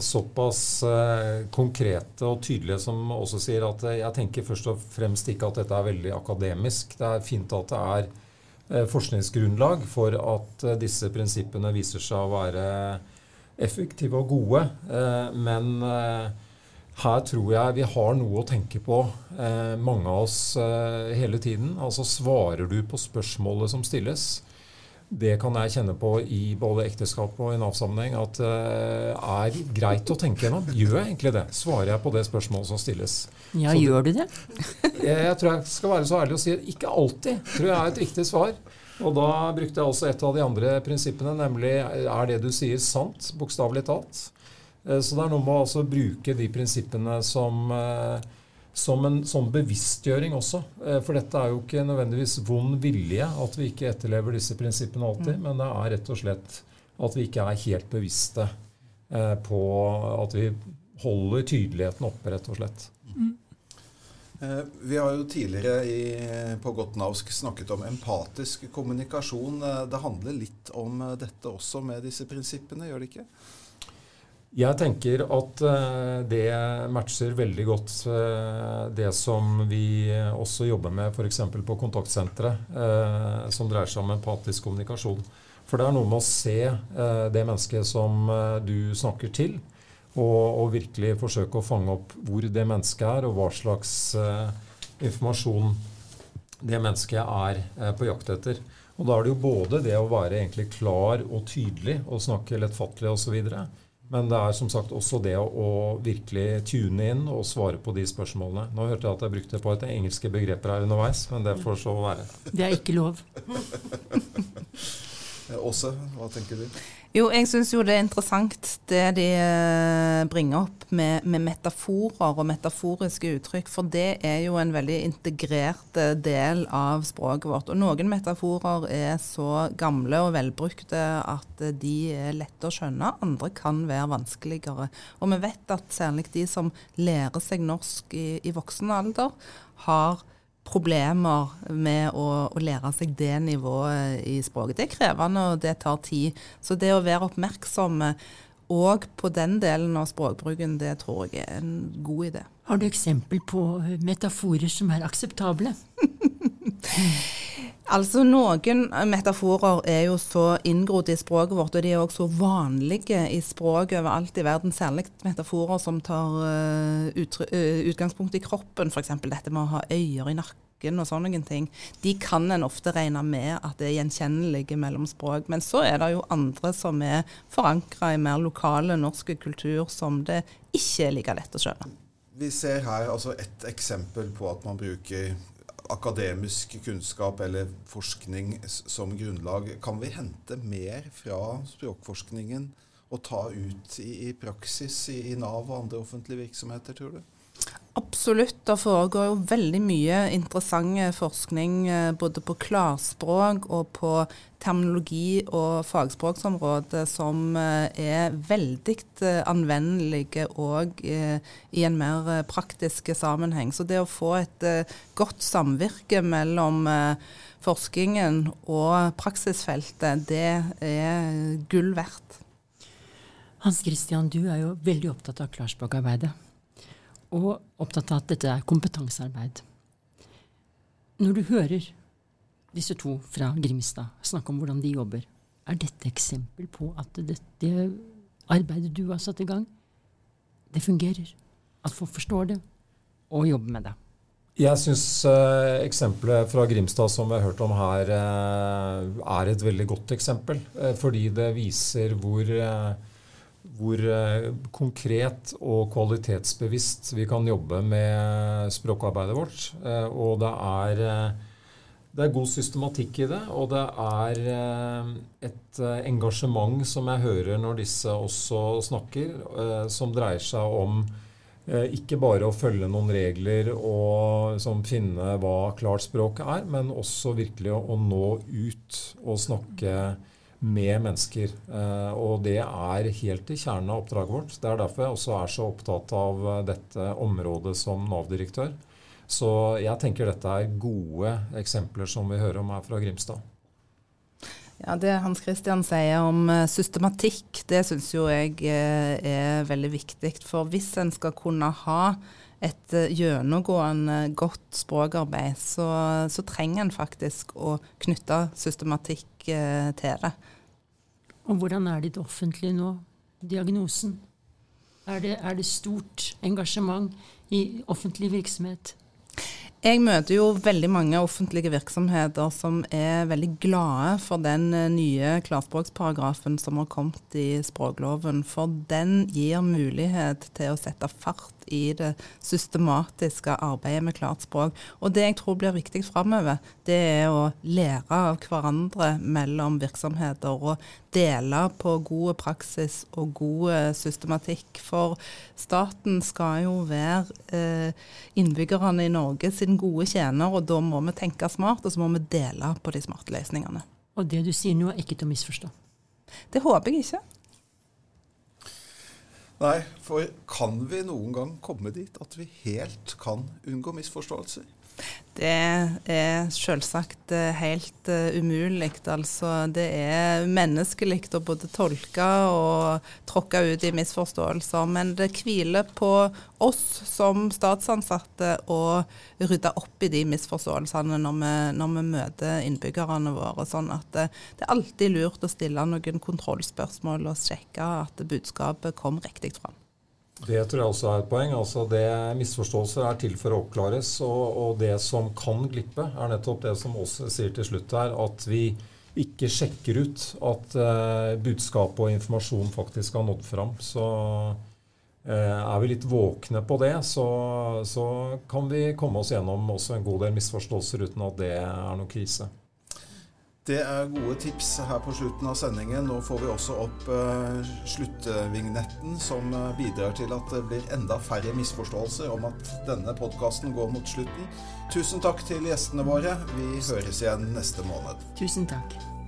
såpass 0.02 0.62
eh, 0.86 1.44
konkrete 1.54 2.26
og 2.26 2.40
tydelige 2.42 2.80
som 2.82 3.12
også 3.14 3.38
sier 3.42 3.66
at 3.68 3.84
eh, 3.86 4.00
jeg 4.00 4.16
tenker 4.16 4.46
først 4.46 4.72
og 4.72 4.82
fremst 4.96 5.30
ikke 5.30 5.50
at 5.50 5.60
dette 5.62 5.76
er 5.76 5.86
veldig 5.86 6.12
akademisk. 6.16 6.96
Det 6.98 7.06
er 7.06 7.24
fint 7.26 7.54
at 7.54 7.70
det 7.70 7.84
er 7.94 8.10
forskningsgrunnlag 8.90 9.80
for 9.90 10.14
at 10.14 10.62
disse 10.78 11.08
prinsippene 11.10 11.72
viser 11.74 12.02
seg 12.02 12.22
å 12.22 12.30
være 12.30 12.66
effektive 13.58 14.20
og 14.20 14.28
gode. 14.30 14.60
Men 15.34 15.82
her 17.02 17.24
tror 17.26 17.48
jeg 17.50 17.74
vi 17.80 17.88
har 17.96 18.14
noe 18.14 18.38
å 18.38 18.46
tenke 18.46 18.78
på, 18.86 19.00
mange 19.82 20.06
av 20.06 20.28
oss 20.28 20.54
hele 20.54 21.42
tiden. 21.42 21.72
Altså 21.82 22.06
svarer 22.06 22.70
du 22.70 22.78
på 22.86 23.02
spørsmålet 23.08 23.74
som 23.74 23.82
stilles? 23.82 24.28
Det 25.10 25.32
kan 25.42 25.56
jeg 25.58 25.72
kjenne 25.74 25.96
på 25.98 26.12
i 26.22 26.54
både 26.58 26.84
ekteskap 26.86 27.38
og 27.42 27.50
i 27.50 27.58
Nav-sammenheng 27.58 28.14
at 28.14 28.36
det 28.38 28.50
uh, 29.18 29.40
er 29.42 29.56
greit 29.74 30.12
å 30.12 30.16
tenke 30.18 30.46
gjennom. 30.46 30.68
Gjør 30.70 31.00
jeg 31.00 31.08
egentlig 31.08 31.32
det? 31.34 31.42
Svarer 31.56 31.90
jeg 31.90 32.02
på 32.04 32.12
det 32.14 32.22
spørsmålet 32.28 32.70
som 32.70 32.78
stilles? 32.78 33.16
Ja, 33.50 33.72
så 33.72 33.80
gjør 33.80 34.06
du 34.06 34.12
det? 34.20 34.28
jeg, 35.08 35.16
jeg, 35.26 35.34
tror 35.40 35.50
jeg 35.50 35.72
skal 35.72 35.94
være 35.96 36.06
så 36.06 36.20
ærlig 36.20 36.36
å 36.36 36.42
si 36.44 36.54
at 36.54 36.70
ikke 36.74 36.94
alltid 37.02 37.40
tror 37.56 37.66
jeg 37.66 37.76
er 37.76 37.90
et 37.90 38.02
riktig 38.04 38.26
svar. 38.28 38.54
Og 39.00 39.16
da 39.16 39.30
brukte 39.56 39.82
jeg 39.82 39.94
også 39.96 40.10
et 40.12 40.22
av 40.28 40.36
de 40.36 40.44
andre 40.44 40.76
prinsippene, 40.86 41.34
nemlig 41.40 41.74
er 41.80 42.30
det 42.30 42.38
du 42.44 42.50
sier 42.54 42.78
sant, 42.84 43.32
bokstavelig 43.40 43.82
talt? 43.90 44.24
Uh, 44.86 45.00
så 45.02 45.18
det 45.18 45.24
er 45.26 45.34
noe 45.34 45.42
med 45.42 45.56
å 45.56 45.64
altså 45.64 45.82
bruke 45.90 46.38
de 46.38 46.46
prinsippene 46.54 47.18
som 47.26 47.74
uh, 47.74 48.22
som 48.80 49.04
en 49.04 49.20
sånn 49.28 49.50
bevisstgjøring 49.52 50.34
også. 50.37 50.62
Eh, 50.87 51.00
for 51.04 51.18
dette 51.18 51.37
er 51.40 51.52
jo 51.52 51.60
ikke 51.62 51.84
nødvendigvis 51.84 52.38
vond 52.49 52.78
vilje 52.82 53.26
at 53.28 53.58
vi 53.60 53.70
ikke 53.70 53.90
etterlever 53.92 54.37
disse 54.38 54.56
prinsippene 54.58 55.08
alltid, 55.10 55.37
mm. 55.37 55.44
men 55.46 55.60
det 55.60 55.68
er 55.68 55.92
rett 55.96 56.12
og 56.14 56.20
slett 56.22 56.60
at 57.00 57.16
vi 57.16 57.26
ikke 57.28 57.44
er 57.44 57.60
helt 57.66 57.92
bevisste 57.92 58.46
eh, 58.46 59.37
på 59.44 59.60
at 60.14 60.37
vi 60.37 60.49
holder 61.04 61.46
tydeligheten 61.52 62.08
oppe, 62.08 62.32
rett 62.32 62.50
og 62.52 62.58
slett. 62.60 62.87
Mm. 63.12 63.30
Eh, 64.40 64.58
vi 64.88 65.00
har 65.00 65.14
jo 65.16 65.28
tidligere 65.28 65.84
i, 65.84 66.02
på 66.62 66.72
Gotnavsk 66.76 67.32
snakket 67.37 67.72
om 67.76 67.84
empatisk 67.88 68.68
kommunikasjon. 68.72 69.60
Det 69.92 70.04
handler 70.04 70.40
litt 70.40 70.72
om 70.76 71.04
dette 71.20 71.52
også 71.52 71.84
med 71.84 72.04
disse 72.08 72.28
prinsippene, 72.28 72.88
gjør 72.88 73.04
det 73.04 73.12
ikke? 73.12 73.28
Jeg 74.50 74.75
tenker 74.75 75.23
at 75.30 75.61
uh, 75.62 76.26
det 76.26 76.49
matcher 76.90 77.37
veldig 77.38 77.64
godt 77.69 77.92
uh, 78.11 78.88
det 78.90 79.12
som 79.14 79.61
vi 79.71 80.11
også 80.11 80.66
jobber 80.66 80.90
med 80.90 81.14
f.eks. 81.14 81.38
på 81.54 81.76
kontaktsenteret, 81.78 82.64
uh, 82.75 83.47
som 83.54 83.71
dreier 83.71 83.87
seg 83.87 84.02
om 84.02 84.11
empatisk 84.16 84.66
kommunikasjon. 84.66 85.21
For 85.71 85.78
det 85.78 85.87
er 85.87 85.95
noe 85.95 86.09
med 86.09 86.19
å 86.19 86.26
se 86.26 86.57
det 87.30 87.42
mennesket 87.47 87.87
som 87.87 88.25
du 88.66 88.90
snakker 88.99 89.30
til, 89.30 89.52
og, 90.16 90.25
og, 90.59 90.73
virkelig 90.73 91.12
forsøke 91.21 91.61
å 91.61 91.62
fange 91.62 91.95
opp 91.95 92.16
hvor 92.26 92.42
det 92.42 92.64
mennesket 92.66 93.07
er, 93.07 93.28
og 93.28 93.37
hva 93.37 93.47
slags 93.54 93.92
informasjon 94.99 95.76
det 96.59 96.80
mennesket 96.83 97.23
er 97.23 97.95
på 97.95 98.09
jakt 98.09 98.33
etter. 98.35 98.59
Og 98.99 99.07
da 99.07 99.14
er 99.14 99.23
det 99.23 99.30
jo 99.30 99.38
både 99.47 99.80
det 99.87 99.95
å 99.95 100.11
være 100.11 100.40
egentlig 100.40 100.73
klar 100.75 101.23
og 101.23 101.47
tydelig 101.52 102.00
og 102.09 102.25
snakke 102.26 102.59
lettfattelig 102.59 103.14
osv. 103.14 103.38
Men 104.10 104.30
det 104.30 104.38
er 104.38 104.54
som 104.58 104.70
sagt 104.72 104.90
også 104.94 105.20
det 105.22 105.36
å, 105.38 105.66
virkelig 106.02 106.64
tune 106.66 107.10
inn 107.12 107.28
og 107.30 107.44
svare 107.46 107.78
på 107.78 107.94
de 107.94 108.02
spørsmålene. 108.10 108.72
Nå 108.74 108.88
hørte 108.90 109.06
jeg 109.06 109.14
at 109.14 109.22
jeg 109.26 109.34
brukte 109.36 109.58
et 109.60 109.66
par 109.66 109.86
engelske 109.86 110.32
begreper 110.34 110.74
her 110.74 110.86
underveis, 110.88 111.28
men 111.30 111.46
det 111.46 111.54
får 111.62 111.78
så 111.84 111.94
være. 112.00 112.26
Det 112.50 112.66
er 112.66 112.74
ikke 112.74 112.96
lov. 112.98 113.22
Åse, 115.59 115.90
hva 116.16 116.28
tenker 116.33 116.61
du? 116.61 116.80
Jo, 117.11 117.25
jeg 117.35 117.49
syns 117.50 117.73
jo 117.75 117.80
det 117.83 117.97
er 117.97 118.04
interessant 118.04 118.54
det 118.87 119.16
de 119.16 119.25
eh, 119.35 120.21
bringer 120.30 120.61
opp 120.61 120.85
med, 120.95 121.25
med, 121.26 121.42
metaforer 121.42 122.38
og 122.38 122.47
metaforiske 122.47 123.33
uttrykk. 123.35 123.66
For 123.73 123.88
det 123.90 124.21
er 124.23 124.45
jo 124.45 124.54
en 124.62 124.71
veldig 124.71 125.00
integrert 125.09 125.99
eh, 125.99 126.12
del 126.14 126.62
av 126.71 127.02
språket 127.09 127.50
vårt. 127.50 127.73
Og 127.75 127.80
noen 127.83 128.12
metaforer 128.12 128.87
er 128.95 129.19
så 129.19 129.66
gamle 129.75 130.23
og 130.23 130.37
velbrukte 130.38 131.02
at 131.19 131.64
eh, 131.66 131.75
de 131.83 131.97
er 132.14 132.38
lette 132.38 132.71
å 132.71 132.75
skjønne. 132.76 133.16
Andre 133.26 133.50
kan 133.59 133.83
være 133.90 134.12
vanskeligere. 134.14 134.87
Og 135.19 135.35
vi 135.35 135.42
vet 135.49 135.75
at 135.75 135.90
særlig 135.90 136.28
de 136.30 136.47
som 136.47 136.71
lærer 136.95 137.42
seg 137.42 137.66
norsk 137.66 138.14
i, 138.14 138.28
i 138.47 138.54
voksen 138.54 138.95
alder, 138.95 139.35
har 139.88 140.23
problemer 140.70 141.50
med 141.68 142.14
å, 142.14 142.26
å, 142.50 142.62
lære 142.62 142.92
seg 142.96 143.16
det 143.18 143.34
nivået 143.44 144.22
i 144.28 144.38
språket. 144.44 144.78
Det 144.78 144.86
er 144.86 144.94
krevende, 144.94 145.48
og 145.52 145.64
det 145.64 145.74
tar 145.82 145.98
tid. 146.06 146.38
Så 146.62 146.78
det 146.78 146.92
å 146.94 147.02
være 147.04 147.26
oppmerksom 147.30 148.04
òg 148.70 149.08
på 149.18 149.30
den 149.34 149.58
delen 149.62 149.98
av 149.98 150.06
språkbruken, 150.10 150.78
det 150.78 151.00
tror 151.02 151.26
jeg 151.26 151.42
er 151.42 151.58
en 151.58 151.74
god 152.06 152.30
idé. 152.30 152.44
Har 152.70 152.78
du 152.78 152.86
eksempel 152.86 153.42
på 153.50 153.64
metaforer 154.06 154.70
som 154.70 154.92
er 154.94 155.02
akseptable? 155.06 155.74
altså 157.96 158.22
Noen 158.26 158.87
metaforer 159.10 159.82
er 159.90 160.04
jo 160.08 160.16
så 160.20 160.44
inngrodd 160.66 161.10
i 161.12 161.18
språket 161.18 161.56
vårt, 161.58 161.76
og 161.76 161.84
de 161.84 161.92
er 161.92 162.00
også 162.00 162.25
så 162.25 162.40
vanlige 162.40 163.20
i 163.32 163.40
språket 163.44 164.00
overalt 164.00 164.38
i 164.38 164.46
verden. 164.46 164.75
Særlig 164.75 165.08
metaforer 165.26 165.82
som 165.82 166.00
tar 166.04 166.40
uh, 166.40 167.87
utgangspunkt 167.90 168.37
i 168.38 168.42
kroppen, 168.44 168.92
f.eks. 168.92 169.14
dette 169.26 169.52
med 169.52 169.62
å 169.64 169.70
ha 169.76 169.84
øyer 169.90 170.32
i 170.32 170.37
nakken 170.38 171.00
og 171.02 171.08
sånne 171.08 171.42
ting. 171.44 171.66
De 172.00 172.14
kan 172.20 172.46
en 172.54 172.64
ofte 172.64 172.94
regne 172.96 173.22
med 173.26 173.58
at 173.58 173.76
det 173.80 173.90
er 173.90 173.99
gjenkjennelige 173.99 174.78
mellom 174.80 175.04
språk. 175.08 175.50
Men 175.52 175.60
så 175.64 175.84
er 175.84 175.99
det 176.00 176.14
jo 176.14 176.25
andre 176.32 176.72
som 176.76 177.02
er 177.04 177.26
forankra 177.52 178.14
i 178.14 178.22
mer 178.22 178.40
lokale 178.40 178.96
norske 178.96 179.37
kultur, 179.42 179.90
som 179.92 180.22
det 180.25 180.42
ikke 180.72 181.10
er 181.10 181.18
like 181.18 181.37
lett 181.37 181.58
å 181.58 181.64
skjønne. 181.66 181.92
Vi 182.40 182.49
ser 182.49 182.80
her 182.87 183.10
altså 183.12 183.34
et 183.37 183.66
eksempel 183.68 184.30
på 184.32 184.46
at 184.49 184.62
man 184.64 184.78
bruker 184.80 185.34
akademisk 185.92 186.76
kunnskap 186.85 187.40
eller 187.40 187.68
forskning 187.87 188.59
som 188.68 189.16
grunnlag. 189.18 189.70
Kan 189.82 190.00
vi 190.00 190.12
hente 190.14 190.56
mer 190.56 191.11
fra 191.14 191.61
språkforskningen 191.66 192.70
og 193.11 193.23
ta 193.26 193.49
ut 193.50 193.99
i, 193.99 194.28
i 194.28 194.32
praksis 194.38 195.09
i, 195.11 195.20
i 195.32 195.37
Nav 195.38 195.66
og 195.66 195.76
andre 195.82 195.99
offentlige 195.99 196.47
virksomheter, 196.47 196.94
tror 196.94 197.18
du? 197.18 197.23
Absolutt. 197.99 198.61
Det 198.66 198.76
foregår 198.78 199.25
jo 199.26 199.38
veldig 199.50 199.80
mye 199.82 200.18
interessant 200.30 201.16
forskning 201.16 201.75
eh, 201.90 202.11
både 202.14 202.42
på 202.44 202.54
klarspråk 202.62 203.66
og 203.66 203.88
på 203.97 204.12
terminologi- 204.62 205.42
og 205.47 205.82
fagspråksområdet 205.88 207.02
som 207.11 207.56
eh, 207.59 207.88
er 207.99 208.37
veldig 208.47 208.97
eh, 209.26 209.40
anvendelige 209.50 210.47
òg 210.54 211.02
i 211.02 211.85
en 211.87 211.99
mer 211.99 212.44
praktisk 212.50 213.11
sammenheng. 213.16 213.73
Så 213.75 213.82
det 213.88 213.99
å 213.99 214.06
få 214.09 214.37
et 214.38 214.66
godt 215.18 215.42
samvirke 215.42 216.23
mellom 216.23 216.85
forskningen 217.64 218.44
og 218.70 219.16
praksisfeltet, 219.20 220.28
det 220.30 220.61
er 220.85 221.59
gull 221.73 221.90
verdt. 221.99 222.38
Hans 223.64 223.82
Christian, 223.85 224.30
du 224.32 224.47
er 224.47 224.62
jo 224.62 224.76
veldig 224.85 225.11
opptatt 225.12 225.42
av 225.44 225.50
klarspråkarbeidet 225.56 226.50
og 227.30 227.50
opptatt 227.80 228.12
av 228.12 228.22
at 228.22 228.30
dette 228.32 228.50
er 228.50 228.66
kompetansearbeid. 228.66 229.62
Når 231.20 231.37
du 231.37 231.42
hører 231.50 231.90
disse 232.75 232.94
to 232.99 233.18
fra 233.30 233.52
Grimstad 233.58 234.10
snakke 234.25 234.52
om 234.52 234.60
hvordan 234.60 234.80
de 234.82 234.94
jobber, 234.94 235.25
er 235.68 235.78
dette 235.78 236.08
eksempel 236.08 236.66
på 236.72 236.90
at 236.99 237.20
det 237.20 237.75
arbeidet 238.50 238.94
du 238.96 239.10
har 239.10 239.20
satt 239.22 239.42
i 239.42 239.49
gang, 239.49 239.66
det 240.75 240.82
fungerer? 240.82 241.34
At 241.84 241.94
folk 241.96 242.12
forstår 242.14 242.52
det 242.52 242.60
og 243.30 243.49
jobber 243.49 243.76
med 243.76 243.87
det? 243.88 243.96
Jeg 244.60 244.76
syns 244.76 245.04
eh, 245.25 245.78
eksempelet 245.87 246.50
fra 246.50 246.66
Grimstad 246.68 247.08
som 247.12 247.30
vi 247.30 247.38
har 247.38 247.46
hørt 247.46 247.62
om 247.64 247.72
her, 247.72 248.10
eh, 248.12 249.06
er 249.38 249.50
et 249.52 249.62
veldig 249.64 249.87
godt 249.88 250.12
eksempel. 250.16 250.60
Eh, 250.76 250.92
fordi 250.99 251.28
det 251.32 251.54
viser 251.56 252.12
hvor 252.20 252.50
hvor 253.80 254.00
eh, 254.04 254.50
konkret 254.76 255.54
og 255.60 255.88
kvalitetsbevisst 255.94 257.14
vi 257.16 257.26
kan 257.28 257.46
jobbe 257.49 257.80
med 257.84 258.75
språkarbeidet 258.75 259.37
vårt. 259.37 259.70
Eh, 259.80 260.06
og 260.10 260.40
det 260.42 260.50
er, 260.50 261.00
eh, 261.06 261.49
det 262.12 262.26
er 262.26 262.34
god 262.34 262.50
systematikk 262.50 263.22
i 263.25 263.30
det, 263.30 263.40
og 263.54 263.70
det 263.72 263.87
er 264.04 264.40
et 265.46 265.80
engasjement 266.10 266.82
som 266.84 267.08
jeg 267.08 267.22
hører 267.22 267.60
når 267.62 267.78
disse 267.78 268.10
også 268.10 268.80
snakker, 268.82 269.87
som 269.88 270.10
dreier 270.12 270.42
seg 270.42 270.75
om 270.75 271.04
ikke 271.70 272.18
bare 272.18 272.49
å 272.49 272.56
følge 272.56 272.88
noen 272.90 273.12
regler 273.14 273.70
og 273.76 274.58
som 274.58 274.82
finne 274.82 275.37
hva 275.38 275.70
klart 275.78 276.02
språk 276.02 276.42
er, 276.42 276.66
men 276.66 276.90
også 276.90 277.37
virkelig 277.38 277.70
å, 277.76 277.78
å 277.94 278.00
nå 278.02 278.26
ut 278.42 279.00
og 279.22 279.38
snakke 279.38 279.94
med 280.60 281.00
mennesker. 281.02 281.52
Eh, 281.72 282.12
og 282.12 282.44
det 282.44 282.58
er 282.60 283.10
helt 283.22 283.50
i 283.50 283.58
kjernen 283.58 283.90
av 283.90 284.02
oppdraget 284.02 284.34
vårt. 284.34 284.56
Det 284.60 284.68
er 284.68 284.80
derfor 284.80 285.06
jeg 285.06 285.16
også 285.16 285.36
er 285.38 285.52
så 285.54 285.68
opptatt 285.70 286.14
av 286.16 286.48
eh, 286.54 286.64
dette 286.68 287.06
området 287.24 287.74
som 287.80 288.04
Nav-direktør. 288.10 288.74
Så 289.30 289.50
jeg 289.80 289.96
tenker 290.02 290.28
dette 290.28 290.52
er 290.52 290.74
gode 290.82 291.32
eksempler 291.58 292.10
som 292.10 292.28
vi 292.28 292.40
hører 292.40 292.60
om 292.60 292.74
her 292.74 292.84
fra 292.84 293.00
Grimstad. 293.00 293.40
Ja, 294.80 294.96
Det 294.96 295.12
Hans 295.22 295.42
Christian 295.44 295.84
sier 295.86 296.26
om 296.26 296.44
eh, 296.52 296.66
systematikk, 296.68 297.64
det 297.70 297.84
syns 297.88 298.12
jo 298.12 298.28
jeg 298.28 298.56
er 298.68 299.64
veldig 299.68 299.94
viktig. 299.96 300.34
For 300.44 300.68
hvis 300.68 300.92
en 301.00 301.12
skal 301.14 301.32
kunne 301.36 301.72
ha 301.86 302.04
et 302.60 302.94
eh, 302.96 303.12
gjennomgående 303.16 304.34
godt 304.36 304.80
språkarbeid, 304.82 305.58
så, 305.58 305.88
så 306.28 306.44
trenger 306.46 306.84
en 306.84 306.94
faktisk 306.94 307.54
å 307.56 307.78
knytte 308.04 308.46
systematikk 308.58 309.26
til 309.40 310.18
det. 310.20 310.30
Og 311.48 311.56
hvordan 311.58 311.88
er 311.90 312.02
ditt 312.04 312.18
offentlige 312.20 312.76
nå? 312.76 312.92
Diagnosen? 313.40 314.18
Er 315.08 315.22
det, 315.24 315.38
er 315.40 315.56
det 315.56 315.64
stort 315.66 316.34
engasjement 316.44 317.10
i 317.50 317.82
offentlig 317.90 318.28
virksomhet? 318.30 318.94
Jeg 319.80 320.02
møter 320.04 320.34
jo 320.34 320.50
veldig 320.60 320.88
mange 320.92 321.20
offentlige 321.24 321.70
virksomheter 321.72 322.50
som 322.52 322.82
er 322.92 323.24
veldig 323.30 323.54
glade 323.62 324.18
for 324.20 324.42
den 324.44 324.66
eh, 324.76 324.90
nye 324.92 325.38
klarspråksparagrafen 325.46 326.58
som 326.60 326.76
har 326.82 326.88
kommet 326.92 327.32
i 327.32 327.62
språkloven. 327.64 328.42
For 328.44 328.68
den 328.90 329.24
gir 329.32 329.64
mulighet 329.64 330.50
til 330.58 330.74
å 330.74 330.76
sette 330.76 331.08
fart 331.08 331.59
i 331.70 331.92
det 331.96 332.12
systematiske 332.44 333.56
arbeidet 333.62 334.04
med 334.06 334.16
klart 334.18 334.44
språk. 334.46 334.76
Og 335.00 335.14
det 335.14 335.26
jeg 335.26 335.38
tror 335.40 335.58
blir 335.60 335.76
viktig 335.76 336.02
framover, 336.06 336.60
det 336.86 336.98
er 336.98 337.30
å 337.32 337.50
lære 337.62 338.04
av 338.10 338.40
hverandre 338.44 339.14
mellom 339.20 339.78
virksomheter. 339.82 340.58
Og 340.60 340.82
dele 341.14 341.64
på 341.80 341.96
gode 342.06 342.36
praksis 342.38 343.02
og 343.18 343.32
god 343.40 343.96
systematikk. 343.98 344.78
For 344.82 345.16
staten 345.58 346.20
skal 346.24 346.64
jo 346.66 346.74
være 346.88 347.24
eh, 347.56 348.06
innbyggerne 348.38 349.06
i 349.06 349.12
Norge 349.12 349.50
sin 349.54 349.78
gode 349.80 350.06
tjener, 350.10 350.52
og 350.52 350.68
da 350.70 350.78
må 350.84 351.02
vi 351.08 351.16
tenke 351.18 351.50
smart, 351.50 351.84
og 351.84 351.94
så 351.94 352.02
må 352.02 352.10
vi 352.14 352.24
dele 352.30 352.74
på 352.82 352.94
de 352.94 353.02
smarte 353.04 353.34
løsningene. 353.34 353.82
Og 354.18 354.30
det 354.30 354.44
du 354.46 354.52
sier 354.54 354.76
nå 354.78 354.90
er 354.92 355.02
ikke 355.02 355.16
til 355.16 355.28
å 355.28 355.32
misforstå? 355.32 355.70
Det 356.54 356.62
håper 356.62 356.94
jeg 356.94 357.06
ikke. 357.06 357.22
Nei, 359.60 359.82
for 360.00 360.24
kan 360.48 360.78
vi 360.88 361.02
noen 361.04 361.34
gang 361.36 361.50
komme 361.60 361.90
dit 361.92 362.14
at 362.24 362.32
vi 362.40 362.46
helt 362.62 363.12
kan 363.20 363.42
unngå 363.68 363.92
misforståelser? 363.92 364.64
Det 365.40 365.50
er 366.12 366.50
selvsagt 366.52 367.32
eh, 367.32 367.54
helt 367.56 368.09
uh, 368.12 368.28
umulig. 368.37 368.90
Altså, 369.09 369.49
det 369.73 369.87
er 369.97 370.44
menneskelig 370.44 371.30
å 371.32 371.40
både 371.40 371.70
tolke 371.73 372.26
og 372.52 373.09
tråkke 373.30 373.62
ut 373.70 373.87
i 373.88 373.92
misforståelser. 373.97 374.90
Men 374.92 375.14
det 375.16 375.30
hviler 375.38 375.88
på 375.97 376.12
oss 376.61 376.82
som 377.09 377.49
statsansatte 377.54 378.59
å 378.68 379.00
rydde 379.40 379.73
opp 379.80 380.04
i 380.04 380.12
de 380.12 380.26
misforståelsene 380.28 381.23
når 381.25 381.40
vi, 381.40 381.56
når 381.80 381.97
vi 381.97 382.06
møter 382.12 382.68
innbyggerne 382.68 383.32
våre. 383.32 383.64
Sånn 383.64 383.88
at 383.97 384.12
det, 384.12 384.28
det, 384.59 384.66
er 384.66 384.75
alltid 384.76 385.16
lurt 385.16 385.49
å 385.49 385.54
stille 385.56 385.88
noen 385.88 386.20
kontrollspørsmål 386.20 387.32
og 387.32 387.40
sjekke 387.40 387.92
at 388.04 388.26
budskapet 388.28 388.99
kom 389.00 389.25
riktig 389.25 389.56
fram. 389.56 389.79
Det 390.47 390.61
tror 390.70 390.80
jeg 390.80 390.92
også 390.94 391.09
er 391.11 391.23
et 391.23 391.28
poeng. 391.30 391.52
altså 391.52 391.85
det 391.88 392.06
Misforståelser 392.38 393.04
er 393.04 393.18
til 393.20 393.37
for 393.40 393.52
å 393.52 393.61
oppklares. 393.64 394.14
Og, 394.25 394.44
og, 394.62 394.78
det 394.80 394.94
som 395.04 395.28
kan 395.37 395.66
glippe, 395.68 396.06
er 396.09 396.32
nettopp 396.32 396.64
det 396.64 396.76
som 396.80 396.97
Åse 396.97 397.28
sier 397.32 397.52
til 397.56 397.66
slutt 397.68 397.92
her. 397.97 398.14
At 398.25 398.47
vi 398.49 398.70
ikke 399.20 399.50
sjekker 399.50 400.00
ut 400.04 400.25
at 400.47 400.75
eh, 400.78 401.37
budskapet 401.42 402.04
og 402.04 402.14
informasjon 402.14 402.70
faktisk 402.73 403.18
har 403.18 403.26
nådd 403.26 403.44
fram. 403.44 403.75
Så 403.82 404.06
eh, 405.26 405.59
er 405.59 405.82
vi 405.82 405.92
litt 405.92 406.06
våkne 406.09 406.62
på 406.64 406.78
det, 406.80 406.94
så, 407.04 407.26
så 407.85 408.06
kan 408.49 408.70
vi 408.70 408.94
komme 408.97 409.20
oss 409.20 409.35
gjennom 409.35 409.75
også 409.75 409.99
en 409.99 410.06
god 410.06 410.25
del 410.25 410.38
misforståelser 410.38 411.09
uten 411.09 411.26
at 411.26 411.37
det 411.42 411.52
er 411.59 411.99
noen 411.99 412.09
krise. 412.11 412.49
Det 413.68 413.76
er 413.76 414.08
gode 414.08 414.34
tips 414.40 414.68
her 414.88 415.02
på 415.04 415.12
slutten 415.12 415.50
av 415.50 415.56
sendingen. 415.60 416.06
Nå 416.08 416.16
får 416.24 416.40
vi 416.40 416.48
også 416.48 416.78
opp 416.86 417.04
uh, 417.12 417.60
sluttvignetten, 417.92 419.18
som 419.20 419.52
uh, 419.52 419.68
bidrar 419.76 420.16
til 420.16 420.32
at 420.32 420.48
det 420.54 420.62
blir 420.70 420.88
enda 420.96 421.20
færre 421.20 421.52
misforståelser 421.58 422.32
om 422.32 422.48
at 422.48 422.74
denne 422.88 423.14
podkasten 423.20 423.76
går 423.76 423.92
mot 423.92 424.16
slutten. 424.16 424.49
Tusen 424.90 425.20
takk 425.20 425.44
til 425.46 425.68
gjestene 425.68 426.08
våre. 426.08 426.38
Vi 426.56 426.80
høres 426.88 427.20
igjen 427.20 427.50
neste 427.52 427.84
måned. 427.86 428.25
Tusen 428.40 428.68
takk. 428.70 429.20